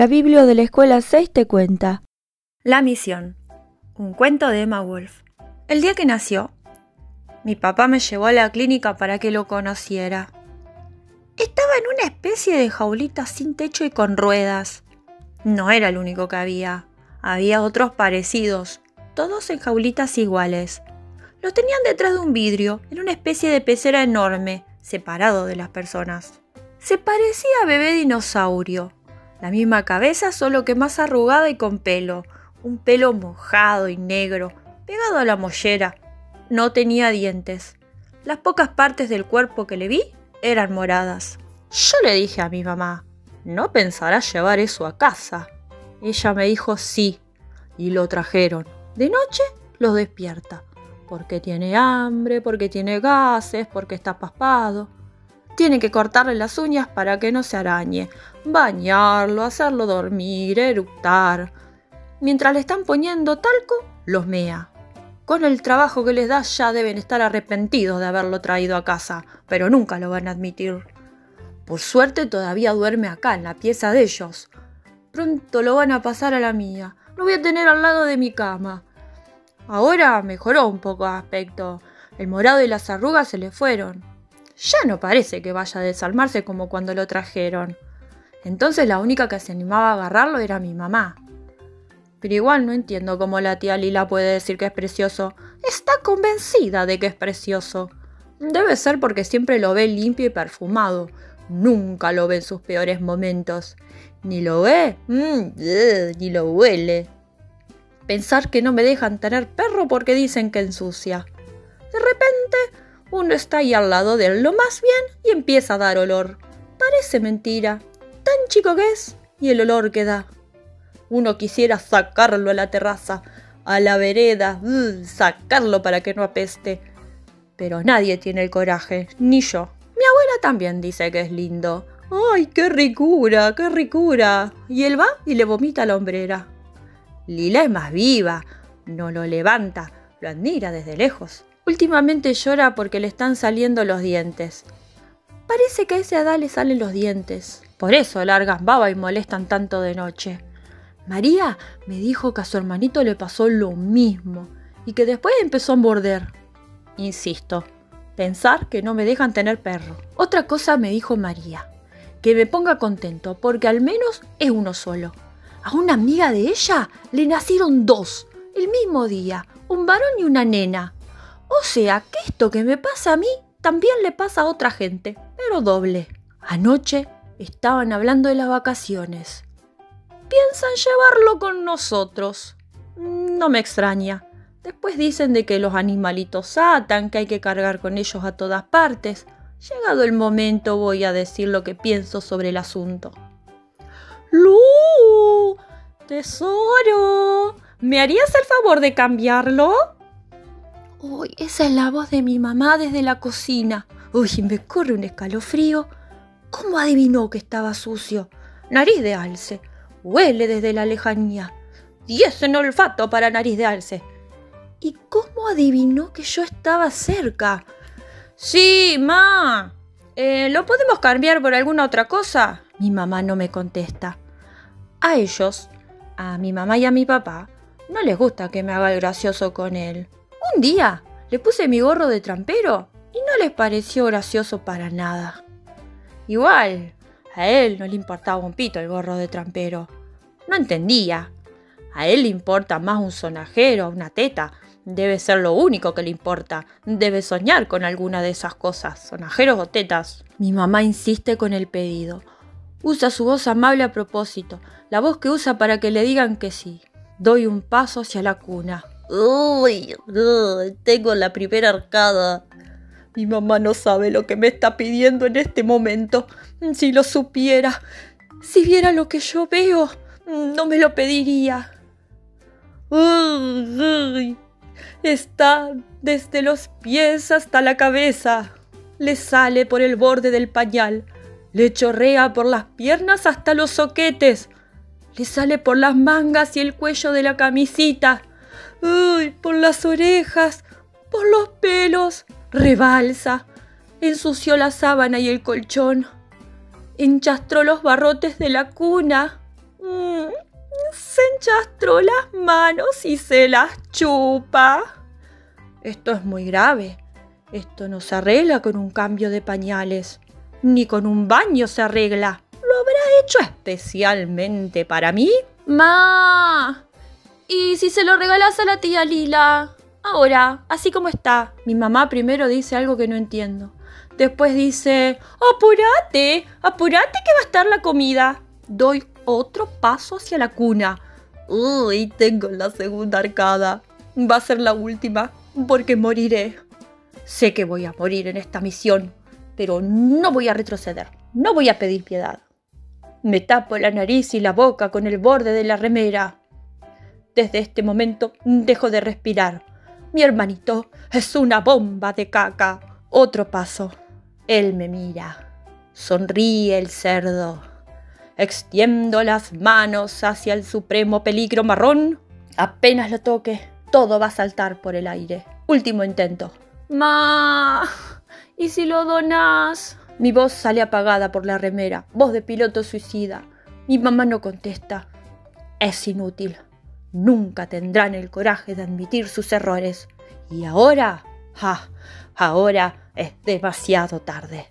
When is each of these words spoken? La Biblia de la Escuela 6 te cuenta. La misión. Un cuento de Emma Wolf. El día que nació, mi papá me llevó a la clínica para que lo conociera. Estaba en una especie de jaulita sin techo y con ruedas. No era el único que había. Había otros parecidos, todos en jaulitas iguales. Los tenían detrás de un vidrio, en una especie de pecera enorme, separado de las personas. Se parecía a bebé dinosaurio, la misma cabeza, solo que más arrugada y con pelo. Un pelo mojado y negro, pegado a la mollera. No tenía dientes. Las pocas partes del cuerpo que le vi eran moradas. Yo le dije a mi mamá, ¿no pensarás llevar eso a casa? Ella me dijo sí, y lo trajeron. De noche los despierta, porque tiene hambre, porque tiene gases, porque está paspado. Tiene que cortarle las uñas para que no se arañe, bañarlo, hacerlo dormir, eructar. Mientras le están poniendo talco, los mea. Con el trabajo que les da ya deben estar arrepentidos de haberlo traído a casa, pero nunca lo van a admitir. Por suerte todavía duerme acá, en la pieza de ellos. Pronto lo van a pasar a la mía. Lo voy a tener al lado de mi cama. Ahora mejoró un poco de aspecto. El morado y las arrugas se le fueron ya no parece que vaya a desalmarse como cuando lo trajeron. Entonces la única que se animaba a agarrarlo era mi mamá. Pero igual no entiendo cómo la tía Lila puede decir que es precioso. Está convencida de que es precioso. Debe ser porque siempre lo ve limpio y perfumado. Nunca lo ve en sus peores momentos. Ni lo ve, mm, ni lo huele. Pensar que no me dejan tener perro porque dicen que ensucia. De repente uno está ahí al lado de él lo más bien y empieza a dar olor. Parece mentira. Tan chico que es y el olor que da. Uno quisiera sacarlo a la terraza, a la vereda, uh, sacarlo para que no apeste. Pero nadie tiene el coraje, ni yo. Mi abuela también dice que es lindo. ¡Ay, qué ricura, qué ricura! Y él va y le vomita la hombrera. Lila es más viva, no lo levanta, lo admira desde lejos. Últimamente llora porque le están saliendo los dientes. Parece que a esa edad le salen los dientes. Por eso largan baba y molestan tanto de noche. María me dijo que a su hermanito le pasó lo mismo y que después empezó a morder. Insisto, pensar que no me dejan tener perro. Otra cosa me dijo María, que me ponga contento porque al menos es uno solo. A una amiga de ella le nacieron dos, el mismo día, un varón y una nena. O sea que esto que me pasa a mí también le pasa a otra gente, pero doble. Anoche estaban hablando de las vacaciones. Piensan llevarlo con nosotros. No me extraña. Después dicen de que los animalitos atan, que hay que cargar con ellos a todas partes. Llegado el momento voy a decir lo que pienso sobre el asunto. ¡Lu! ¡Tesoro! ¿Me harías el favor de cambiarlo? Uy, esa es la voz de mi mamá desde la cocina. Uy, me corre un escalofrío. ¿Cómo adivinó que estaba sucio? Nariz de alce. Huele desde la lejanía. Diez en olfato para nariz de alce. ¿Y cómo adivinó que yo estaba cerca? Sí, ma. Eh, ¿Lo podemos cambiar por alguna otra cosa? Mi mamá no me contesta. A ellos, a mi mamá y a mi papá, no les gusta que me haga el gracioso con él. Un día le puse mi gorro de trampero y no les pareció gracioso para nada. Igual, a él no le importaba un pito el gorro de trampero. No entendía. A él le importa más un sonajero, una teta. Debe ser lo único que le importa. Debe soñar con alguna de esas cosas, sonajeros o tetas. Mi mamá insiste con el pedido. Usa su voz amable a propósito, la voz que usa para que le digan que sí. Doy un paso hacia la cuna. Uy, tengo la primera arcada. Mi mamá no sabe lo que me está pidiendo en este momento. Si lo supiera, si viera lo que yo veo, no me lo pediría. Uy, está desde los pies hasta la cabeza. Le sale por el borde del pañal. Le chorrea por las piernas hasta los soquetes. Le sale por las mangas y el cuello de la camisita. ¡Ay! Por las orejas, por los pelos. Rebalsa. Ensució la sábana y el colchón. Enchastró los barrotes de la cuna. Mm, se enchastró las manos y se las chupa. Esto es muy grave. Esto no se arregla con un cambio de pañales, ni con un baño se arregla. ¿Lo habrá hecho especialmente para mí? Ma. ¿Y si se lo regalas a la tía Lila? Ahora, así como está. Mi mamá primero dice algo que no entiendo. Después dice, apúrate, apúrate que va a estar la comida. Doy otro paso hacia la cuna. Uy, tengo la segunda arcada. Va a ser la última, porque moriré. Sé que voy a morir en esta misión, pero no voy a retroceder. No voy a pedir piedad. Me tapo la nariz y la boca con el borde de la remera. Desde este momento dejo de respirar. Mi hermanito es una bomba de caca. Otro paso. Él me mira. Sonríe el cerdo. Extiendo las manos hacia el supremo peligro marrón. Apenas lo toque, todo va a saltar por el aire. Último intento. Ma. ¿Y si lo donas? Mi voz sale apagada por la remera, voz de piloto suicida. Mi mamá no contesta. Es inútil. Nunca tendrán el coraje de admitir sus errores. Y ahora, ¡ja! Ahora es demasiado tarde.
La 0.00 0.06
Biblia 0.06 0.46
de 0.46 0.54
la 0.54 0.62
Escuela 0.62 1.02
6 1.02 1.30
te 1.30 1.46
cuenta. 1.46 2.02
La 2.64 2.80
misión. 2.80 3.36
Un 3.96 4.14
cuento 4.14 4.48
de 4.48 4.62
Emma 4.62 4.80
Wolf. 4.80 5.24
El 5.68 5.82
día 5.82 5.92
que 5.92 6.06
nació, 6.06 6.52
mi 7.44 7.54
papá 7.54 7.86
me 7.86 8.00
llevó 8.00 8.24
a 8.24 8.32
la 8.32 8.50
clínica 8.50 8.96
para 8.96 9.18
que 9.18 9.30
lo 9.30 9.46
conociera. 9.46 10.32
Estaba 11.36 11.72
en 11.76 11.84
una 11.92 12.04
especie 12.04 12.56
de 12.56 12.70
jaulita 12.70 13.26
sin 13.26 13.54
techo 13.54 13.84
y 13.84 13.90
con 13.90 14.16
ruedas. 14.16 14.84
No 15.44 15.70
era 15.70 15.90
el 15.90 15.98
único 15.98 16.28
que 16.28 16.36
había. 16.36 16.86
Había 17.20 17.60
otros 17.60 17.92
parecidos, 17.92 18.80
todos 19.14 19.50
en 19.50 19.58
jaulitas 19.58 20.16
iguales. 20.16 20.80
Los 21.42 21.52
tenían 21.52 21.80
detrás 21.84 22.14
de 22.14 22.20
un 22.20 22.32
vidrio, 22.32 22.80
en 22.90 23.00
una 23.00 23.12
especie 23.12 23.50
de 23.50 23.60
pecera 23.60 24.02
enorme, 24.02 24.64
separado 24.80 25.44
de 25.44 25.56
las 25.56 25.68
personas. 25.68 26.40
Se 26.78 26.96
parecía 26.96 27.50
a 27.62 27.66
bebé 27.66 27.92
dinosaurio, 27.92 28.94
la 29.40 29.50
misma 29.50 29.84
cabeza, 29.84 30.32
solo 30.32 30.64
que 30.64 30.74
más 30.74 30.98
arrugada 30.98 31.48
y 31.48 31.56
con 31.56 31.78
pelo. 31.78 32.24
Un 32.62 32.78
pelo 32.78 33.12
mojado 33.12 33.88
y 33.88 33.96
negro, 33.96 34.52
pegado 34.86 35.18
a 35.18 35.24
la 35.24 35.36
mollera. 35.36 35.96
No 36.50 36.72
tenía 36.72 37.10
dientes. 37.10 37.76
Las 38.24 38.38
pocas 38.38 38.68
partes 38.68 39.08
del 39.08 39.24
cuerpo 39.24 39.66
que 39.66 39.76
le 39.76 39.88
vi 39.88 40.02
eran 40.42 40.72
moradas. 40.72 41.38
Yo 41.70 41.96
le 42.02 42.14
dije 42.14 42.42
a 42.42 42.48
mi 42.48 42.64
mamá, 42.64 43.04
¿no 43.44 43.72
pensarás 43.72 44.32
llevar 44.32 44.58
eso 44.58 44.84
a 44.86 44.98
casa? 44.98 45.48
Ella 46.02 46.34
me 46.34 46.46
dijo 46.46 46.76
sí, 46.76 47.20
y 47.78 47.90
lo 47.90 48.08
trajeron. 48.08 48.66
De 48.94 49.08
noche 49.08 49.42
los 49.78 49.94
despierta, 49.94 50.64
porque 51.08 51.40
tiene 51.40 51.76
hambre, 51.76 52.42
porque 52.42 52.68
tiene 52.68 53.00
gases, 53.00 53.66
porque 53.66 53.94
está 53.94 54.18
paspado. 54.18 54.88
Tiene 55.56 55.78
que 55.78 55.90
cortarle 55.90 56.34
las 56.34 56.58
uñas 56.58 56.88
para 56.88 57.18
que 57.18 57.32
no 57.32 57.42
se 57.42 57.56
arañe, 57.56 58.08
bañarlo, 58.44 59.42
hacerlo 59.42 59.86
dormir, 59.86 60.58
eructar. 60.58 61.52
Mientras 62.20 62.54
le 62.54 62.60
están 62.60 62.84
poniendo 62.84 63.38
talco, 63.38 63.74
los 64.06 64.26
mea. 64.26 64.70
Con 65.24 65.44
el 65.44 65.62
trabajo 65.62 66.04
que 66.04 66.12
les 66.12 66.28
da 66.28 66.42
ya 66.42 66.72
deben 66.72 66.98
estar 66.98 67.22
arrepentidos 67.22 68.00
de 68.00 68.06
haberlo 68.06 68.40
traído 68.40 68.76
a 68.76 68.84
casa, 68.84 69.24
pero 69.48 69.70
nunca 69.70 69.98
lo 69.98 70.10
van 70.10 70.28
a 70.28 70.32
admitir. 70.32 70.84
Por 71.66 71.78
suerte 71.78 72.26
todavía 72.26 72.72
duerme 72.72 73.08
acá, 73.08 73.34
en 73.34 73.44
la 73.44 73.54
pieza 73.54 73.92
de 73.92 74.02
ellos. 74.02 74.50
Pronto 75.12 75.62
lo 75.62 75.76
van 75.76 75.92
a 75.92 76.02
pasar 76.02 76.34
a 76.34 76.40
la 76.40 76.52
mía. 76.52 76.96
Lo 77.16 77.24
voy 77.24 77.34
a 77.34 77.42
tener 77.42 77.68
al 77.68 77.82
lado 77.82 78.06
de 78.06 78.16
mi 78.16 78.32
cama. 78.32 78.82
Ahora 79.68 80.20
mejoró 80.22 80.66
un 80.66 80.78
poco 80.78 81.04
de 81.04 81.18
aspecto. 81.18 81.80
El 82.18 82.26
morado 82.26 82.60
y 82.60 82.66
las 82.66 82.90
arrugas 82.90 83.28
se 83.28 83.38
le 83.38 83.50
fueron 83.50 84.09
ya 84.60 84.78
no 84.86 85.00
parece 85.00 85.40
que 85.40 85.52
vaya 85.52 85.80
a 85.80 85.84
desalmarse 85.84 86.44
como 86.44 86.68
cuando 86.68 86.94
lo 86.94 87.06
trajeron. 87.06 87.76
Entonces 88.44 88.86
la 88.86 88.98
única 88.98 89.28
que 89.28 89.40
se 89.40 89.52
animaba 89.52 89.90
a 89.90 89.94
agarrarlo 89.94 90.38
era 90.38 90.60
mi 90.60 90.74
mamá. 90.74 91.16
Pero 92.20 92.34
igual 92.34 92.66
no 92.66 92.72
entiendo 92.72 93.18
cómo 93.18 93.40
la 93.40 93.58
tía 93.58 93.78
Lila 93.78 94.06
puede 94.06 94.34
decir 94.34 94.58
que 94.58 94.66
es 94.66 94.72
precioso. 94.72 95.34
Está 95.66 95.92
convencida 96.02 96.84
de 96.84 96.98
que 96.98 97.06
es 97.06 97.14
precioso. 97.14 97.90
Debe 98.38 98.76
ser 98.76 99.00
porque 99.00 99.24
siempre 99.24 99.58
lo 99.58 99.72
ve 99.72 99.88
limpio 99.88 100.26
y 100.26 100.30
perfumado. 100.30 101.08
Nunca 101.48 102.12
lo 102.12 102.28
ve 102.28 102.36
en 102.36 102.42
sus 102.42 102.60
peores 102.60 103.00
momentos. 103.00 103.76
Ni 104.22 104.42
lo 104.42 104.62
ve, 104.62 104.98
mm, 105.08 106.18
ni 106.18 106.30
lo 106.30 106.44
huele. 106.50 107.06
Pensar 108.06 108.50
que 108.50 108.60
no 108.60 108.72
me 108.72 108.82
dejan 108.82 109.18
tener 109.18 109.48
perro 109.48 109.88
porque 109.88 110.14
dicen 110.14 110.50
que 110.50 110.60
ensucia. 110.60 111.24
De 111.92 111.98
repente 111.98 112.56
uno 113.10 113.34
está 113.34 113.58
ahí 113.58 113.74
al 113.74 113.90
lado 113.90 114.16
de 114.16 114.26
él 114.26 114.42
lo 114.42 114.52
más 114.52 114.80
bien 114.80 115.18
y 115.24 115.30
empieza 115.30 115.74
a 115.74 115.78
dar 115.78 115.98
olor. 115.98 116.38
Parece 116.78 117.20
mentira. 117.20 117.80
Tan 118.22 118.34
chico 118.48 118.76
que 118.76 118.90
es 118.92 119.16
y 119.40 119.50
el 119.50 119.60
olor 119.60 119.90
que 119.90 120.04
da. 120.04 120.26
Uno 121.08 121.38
quisiera 121.38 121.78
sacarlo 121.78 122.50
a 122.50 122.54
la 122.54 122.70
terraza, 122.70 123.22
a 123.64 123.80
la 123.80 123.96
vereda, 123.96 124.60
uh, 124.62 125.04
sacarlo 125.04 125.82
para 125.82 126.02
que 126.02 126.14
no 126.14 126.22
apeste. 126.22 126.80
Pero 127.56 127.82
nadie 127.82 128.16
tiene 128.18 128.42
el 128.42 128.50
coraje, 128.50 129.08
ni 129.18 129.40
yo. 129.40 129.68
Mi 129.96 130.04
abuela 130.04 130.32
también 130.40 130.80
dice 130.80 131.10
que 131.10 131.20
es 131.20 131.32
lindo. 131.32 131.86
¡Ay, 132.32 132.46
qué 132.46 132.68
ricura, 132.68 133.54
qué 133.54 133.68
ricura! 133.68 134.52
Y 134.68 134.84
él 134.84 134.98
va 134.98 135.06
y 135.26 135.34
le 135.34 135.44
vomita 135.44 135.84
la 135.84 135.96
hombrera. 135.96 136.46
Lila 137.26 137.62
es 137.64 137.70
más 137.70 137.92
viva, 137.92 138.44
no 138.86 139.10
lo 139.10 139.24
levanta, 139.24 139.92
lo 140.20 140.28
admira 140.28 140.72
desde 140.72 140.96
lejos. 140.96 141.44
Últimamente 141.70 142.34
llora 142.34 142.74
porque 142.74 142.98
le 142.98 143.06
están 143.06 143.36
saliendo 143.36 143.84
los 143.84 144.00
dientes. 144.00 144.64
Parece 145.46 145.86
que 145.86 145.94
a 145.94 145.98
esa 145.98 146.18
edad 146.18 146.36
le 146.36 146.48
salen 146.48 146.80
los 146.80 146.90
dientes. 146.90 147.62
Por 147.76 147.94
eso 147.94 148.24
largan 148.24 148.64
baba 148.64 148.90
y 148.90 148.96
molestan 148.96 149.46
tanto 149.46 149.80
de 149.80 149.94
noche. 149.94 150.40
María 151.06 151.58
me 151.86 151.94
dijo 151.94 152.34
que 152.34 152.40
a 152.40 152.44
su 152.44 152.56
hermanito 152.56 153.04
le 153.04 153.14
pasó 153.14 153.48
lo 153.48 153.70
mismo 153.70 154.48
y 154.84 154.94
que 154.94 155.06
después 155.06 155.32
empezó 155.40 155.74
a 155.74 155.76
morder. 155.76 156.32
Insisto, 156.96 157.62
pensar 158.16 158.68
que 158.68 158.82
no 158.82 158.92
me 158.92 159.04
dejan 159.04 159.32
tener 159.32 159.62
perro. 159.62 159.96
Otra 160.16 160.48
cosa 160.48 160.76
me 160.76 160.90
dijo 160.90 161.16
María, 161.16 161.70
que 162.20 162.34
me 162.34 162.46
ponga 162.46 162.78
contento 162.78 163.38
porque 163.38 163.68
al 163.68 163.80
menos 163.80 164.22
es 164.40 164.50
uno 164.50 164.74
solo. 164.74 165.12
A 165.62 165.76
una 165.76 165.94
amiga 165.94 166.32
de 166.32 166.48
ella 166.48 166.90
le 167.12 167.28
nacieron 167.28 167.86
dos, 167.86 168.26
el 168.56 168.66
mismo 168.66 169.06
día, 169.06 169.46
un 169.68 169.86
varón 169.86 170.10
y 170.18 170.24
una 170.24 170.44
nena. 170.44 170.94
O 171.50 171.64
sea 171.64 172.04
que 172.10 172.18
esto 172.26 172.50
que 172.50 172.62
me 172.62 172.78
pasa 172.78 173.14
a 173.14 173.16
mí 173.16 173.28
también 173.60 173.96
le 174.02 174.12
pasa 174.12 174.42
a 174.42 174.46
otra 174.46 174.70
gente, 174.70 175.18
pero 175.36 175.60
doble. 175.60 176.08
Anoche 176.40 177.08
estaban 177.38 177.92
hablando 177.92 178.28
de 178.28 178.36
las 178.36 178.48
vacaciones. 178.48 179.44
Piensan 180.28 180.70
llevarlo 180.76 181.38
con 181.38 181.64
nosotros. 181.64 182.56
No 182.96 183.48
me 183.48 183.58
extraña. 183.58 184.26
Después 184.62 184.96
dicen 184.96 185.32
de 185.32 185.44
que 185.44 185.58
los 185.58 185.74
animalitos 185.74 186.56
atan, 186.56 187.10
que 187.10 187.18
hay 187.18 187.26
que 187.26 187.40
cargar 187.40 187.80
con 187.80 187.98
ellos 187.98 188.24
a 188.24 188.36
todas 188.36 188.62
partes. 188.64 189.26
Llegado 189.68 190.04
el 190.04 190.12
momento 190.12 190.76
voy 190.76 191.04
a 191.04 191.12
decir 191.12 191.48
lo 191.48 191.64
que 191.64 191.74
pienso 191.74 192.20
sobre 192.20 192.50
el 192.50 192.56
asunto. 192.56 193.10
¡Lu! 194.30 195.56
¡Tesoro! 196.06 197.56
¿Me 197.80 198.00
harías 198.00 198.32
el 198.34 198.44
favor 198.44 198.80
de 198.80 198.94
cambiarlo? 198.94 199.74
Uy, 201.02 201.34
esa 201.38 201.64
es 201.64 201.72
la 201.72 201.90
voz 201.90 202.10
de 202.10 202.20
mi 202.20 202.38
mamá 202.38 202.76
desde 202.76 203.00
la 203.00 203.20
cocina. 203.20 203.86
Uy, 204.12 204.28
me 204.42 204.58
corre 204.58 204.92
un 204.92 205.02
escalofrío. 205.02 205.88
¿Cómo 206.50 206.78
adivinó 206.78 207.30
que 207.30 207.38
estaba 207.38 207.72
sucio? 207.72 208.28
Nariz 208.68 209.00
de 209.02 209.14
alce. 209.14 209.62
Huele 210.02 210.46
desde 210.46 210.74
la 210.74 210.84
lejanía. 210.84 211.54
Diez 212.06 212.42
en 212.42 212.54
olfato 212.54 213.08
para 213.08 213.30
nariz 213.30 213.56
de 213.56 213.64
alce. 213.64 214.02
¿Y 214.78 214.94
cómo 215.08 215.48
adivinó 215.48 216.12
que 216.12 216.22
yo 216.22 216.42
estaba 216.42 216.90
cerca? 216.90 217.64
Sí, 218.36 218.96
ma. 219.00 219.72
Eh, 220.16 220.50
¿Lo 220.50 220.66
podemos 220.66 220.98
cambiar 220.98 221.40
por 221.40 221.54
alguna 221.54 221.86
otra 221.86 222.08
cosa? 222.08 222.62
Mi 222.78 222.90
mamá 222.90 223.22
no 223.22 223.36
me 223.36 223.50
contesta. 223.50 224.18
A 225.00 225.14
ellos, 225.14 225.70
a 226.18 226.36
mi 226.36 226.52
mamá 226.52 226.76
y 226.76 226.84
a 226.84 226.90
mi 226.90 227.06
papá, 227.06 227.48
no 227.88 228.02
les 228.02 228.18
gusta 228.18 228.50
que 228.50 228.62
me 228.62 228.74
haga 228.74 228.92
el 228.92 229.00
gracioso 229.00 229.54
con 229.54 229.76
él. 229.76 230.06
Un 230.54 230.60
día 230.60 231.02
le 231.30 231.38
puse 231.38 231.68
mi 231.68 231.80
gorro 231.80 232.08
de 232.08 232.20
trampero 232.20 232.88
y 233.12 233.18
no 233.18 233.44
les 233.44 233.52
pareció 233.52 234.06
gracioso 234.06 234.64
para 234.64 234.90
nada. 234.90 235.44
Igual, 236.26 236.94
a 237.34 237.48
él 237.48 237.78
no 237.78 237.86
le 237.86 237.94
importaba 237.94 238.44
un 238.44 238.52
pito 238.52 238.80
el 238.80 238.88
gorro 238.88 239.16
de 239.16 239.28
trampero. 239.28 239.88
No 240.48 240.56
entendía. 240.56 241.30
A 241.94 242.06
él 242.08 242.22
le 242.22 242.28
importa 242.28 242.78
más 242.78 243.00
un 243.00 243.12
sonajero, 243.12 243.88
una 243.88 244.10
teta. 244.10 244.52
Debe 244.84 245.18
ser 245.18 245.38
lo 245.38 245.52
único 245.52 245.94
que 245.94 246.02
le 246.02 246.10
importa. 246.10 246.66
Debe 246.84 247.22
soñar 247.22 247.68
con 247.68 247.84
alguna 247.84 248.22
de 248.22 248.30
esas 248.30 248.54
cosas, 248.54 249.08
sonajeros 249.08 249.58
o 249.58 249.66
tetas. 249.66 250.24
Mi 250.38 250.52
mamá 250.52 250.82
insiste 250.82 251.36
con 251.36 251.52
el 251.52 251.68
pedido. 251.68 252.22
Usa 252.82 253.10
su 253.10 253.24
voz 253.24 253.46
amable 253.46 253.84
a 253.84 253.92
propósito, 253.92 254.60
la 254.88 255.00
voz 255.00 255.18
que 255.18 255.28
usa 255.28 255.58
para 255.58 255.78
que 255.78 255.90
le 255.90 256.02
digan 256.02 256.36
que 256.36 256.50
sí. 256.50 256.80
Doy 257.18 257.46
un 257.46 257.60
paso 257.60 258.00
hacia 258.00 258.22
la 258.22 258.34
cuna. 258.34 258.84
Uy, 259.10 259.96
tengo 260.84 261.16
la 261.16 261.32
primera 261.32 261.70
arcada. 261.70 262.44
Mi 263.16 263.26
mamá 263.26 263.58
no 263.58 263.74
sabe 263.74 264.12
lo 264.12 264.24
que 264.24 264.36
me 264.36 264.46
está 264.46 264.76
pidiendo 264.76 265.26
en 265.26 265.34
este 265.34 265.64
momento. 265.64 266.28
Si 266.74 266.92
lo 266.92 267.02
supiera, 267.02 267.82
si 268.40 268.64
viera 268.64 268.92
lo 268.92 269.08
que 269.08 269.18
yo 269.18 269.48
veo, 269.48 269.90
no 270.26 270.66
me 270.66 270.78
lo 270.78 270.94
pediría. 270.94 271.72
Uy, 272.88 274.36
está 275.02 275.70
desde 276.02 276.42
los 276.42 276.68
pies 276.80 277.32
hasta 277.32 277.62
la 277.62 277.76
cabeza. 277.76 278.52
Le 278.98 279.16
sale 279.16 279.66
por 279.66 279.80
el 279.80 279.96
borde 279.96 280.30
del 280.30 280.48
pañal. 280.48 281.04
Le 281.52 281.72
chorrea 281.72 282.32
por 282.32 282.46
las 282.46 282.66
piernas 282.76 283.26
hasta 283.26 283.54
los 283.54 283.72
soquetes. 283.72 284.50
Le 285.16 285.24
sale 285.24 285.58
por 285.58 285.76
las 285.76 285.96
mangas 285.96 286.56
y 286.56 286.60
el 286.60 286.74
cuello 286.74 287.10
de 287.10 287.24
la 287.24 287.36
camisita. 287.36 288.22
¡Ay! 288.82 289.30
Por 289.30 289.54
las 289.54 289.84
orejas, 289.84 290.64
por 291.10 291.28
los 291.28 291.48
pelos. 291.60 292.24
Rebalsa. 292.50 293.46
Ensució 294.00 294.56
la 294.56 294.70
sábana 294.70 295.18
y 295.18 295.28
el 295.28 295.42
colchón. 295.42 296.06
Enchastró 296.98 297.64
los 297.64 297.82
barrotes 297.82 298.38
de 298.38 298.48
la 298.48 298.70
cuna. 298.70 299.40
Mm, 299.80 300.28
se 300.92 301.20
enchastró 301.34 302.00
las 302.00 302.32
manos 302.32 303.04
y 303.04 303.16
se 303.16 303.48
las 303.48 303.70
chupa. 303.90 304.82
Esto 305.82 306.12
es 306.12 306.24
muy 306.24 306.44
grave. 306.44 306.98
Esto 307.52 307.88
no 307.88 308.00
se 308.00 308.14
arregla 308.14 308.62
con 308.62 308.76
un 308.76 308.90
cambio 308.90 309.28
de 309.28 309.42
pañales, 309.42 310.20
ni 310.62 310.86
con 310.86 311.06
un 311.06 311.26
baño 311.26 311.66
se 311.66 311.82
arregla. 311.82 312.42
¿Lo 312.52 312.78
habrá 312.78 313.22
hecho 313.22 313.38
especialmente 313.40 314.84
para 314.84 315.10
mí? 315.10 315.30
Ma. 315.66 316.89
¿Y 317.52 317.78
si 317.78 317.90
se 317.90 318.04
lo 318.04 318.16
regalas 318.16 318.60
a 318.60 318.64
la 318.64 318.76
tía 318.76 319.04
Lila? 319.04 319.74
Ahora, 320.04 320.64
así 320.68 320.92
como 320.92 321.08
está. 321.08 321.52
Mi 321.66 321.74
mamá 321.74 322.08
primero 322.08 322.46
dice 322.46 322.76
algo 322.76 322.96
que 322.96 323.08
no 323.08 323.16
entiendo. 323.16 323.72
Después 324.16 324.54
dice, 324.54 325.18
apúrate, 325.52 326.46
apúrate 326.62 327.18
que 327.24 327.32
va 327.32 327.40
a 327.40 327.46
estar 327.46 327.66
la 327.66 327.82
comida. 327.82 328.40
Doy 328.68 329.02
otro 329.24 329.68
paso 329.80 330.18
hacia 330.18 330.38
la 330.38 330.50
cuna. 330.50 331.00
Uy, 331.48 332.12
tengo 332.16 332.48
la 332.50 332.70
segunda 332.70 333.18
arcada. 333.18 333.82
Va 334.16 334.36
a 334.36 334.40
ser 334.40 334.60
la 334.60 334.72
última, 334.72 335.32
porque 335.66 335.96
moriré. 335.96 336.56
Sé 337.24 337.52
que 337.52 337.64
voy 337.64 337.84
a 337.84 337.94
morir 337.98 338.28
en 338.28 338.36
esta 338.36 338.60
misión, 338.60 339.12
pero 339.56 339.80
no 339.82 340.30
voy 340.30 340.46
a 340.46 340.54
retroceder. 340.54 341.08
No 341.34 341.52
voy 341.52 341.68
a 341.68 341.80
pedir 341.80 342.04
piedad. 342.04 342.38
Me 343.24 343.40
tapo 343.40 343.76
la 343.76 343.90
nariz 343.90 344.34
y 344.34 344.40
la 344.40 344.52
boca 344.52 344.90
con 344.92 345.08
el 345.08 345.18
borde 345.18 345.52
de 345.52 345.64
la 345.64 345.76
remera. 345.76 346.39
Desde 347.34 347.58
este 347.58 347.82
momento 347.82 348.32
dejo 348.44 348.90
de 348.90 349.00
respirar. 349.00 349.64
Mi 350.12 350.22
hermanito 350.22 350.90
es 351.12 351.36
una 351.36 351.60
bomba 351.60 352.12
de 352.12 352.28
caca. 352.28 352.80
Otro 353.10 353.50
paso. 353.50 353.92
Él 354.46 354.74
me 354.74 354.88
mira. 354.88 355.48
Sonríe 355.92 356.78
el 356.78 356.88
cerdo. 356.88 357.62
Extiendo 358.36 359.22
las 359.22 359.52
manos 359.52 360.24
hacia 360.24 360.54
el 360.54 360.64
supremo 360.64 361.22
peligro 361.22 361.62
marrón. 361.62 362.18
Apenas 362.56 363.10
lo 363.10 363.20
toque, 363.20 363.60
todo 363.92 364.18
va 364.18 364.26
a 364.26 364.30
saltar 364.30 364.80
por 364.80 364.94
el 364.94 365.06
aire. 365.06 365.44
Último 365.66 366.04
intento. 366.04 366.50
Ma. 366.88 367.88
¿Y 368.56 368.70
si 368.70 368.86
lo 368.86 369.04
donas? 369.04 369.96
Mi 370.18 370.32
voz 370.32 370.52
sale 370.52 370.82
apagada 370.82 371.32
por 371.32 371.46
la 371.46 371.58
remera, 371.58 372.06
voz 372.12 372.32
de 372.32 372.42
piloto 372.42 372.82
suicida. 372.82 373.44
Mi 373.86 373.98
mamá 373.98 374.24
no 374.24 374.40
contesta. 374.40 375.08
Es 375.78 376.08
inútil. 376.08 376.56
Nunca 377.12 377.66
tendrán 377.68 378.14
el 378.14 378.30
coraje 378.30 378.74
de 378.74 378.82
admitir 378.82 379.28
sus 379.28 379.52
errores. 379.52 380.08
Y 380.50 380.64
ahora, 380.64 381.24
¡ja! 381.54 381.88
Ahora 382.34 383.10
es 383.14 383.32
demasiado 383.44 384.20
tarde. 384.20 384.68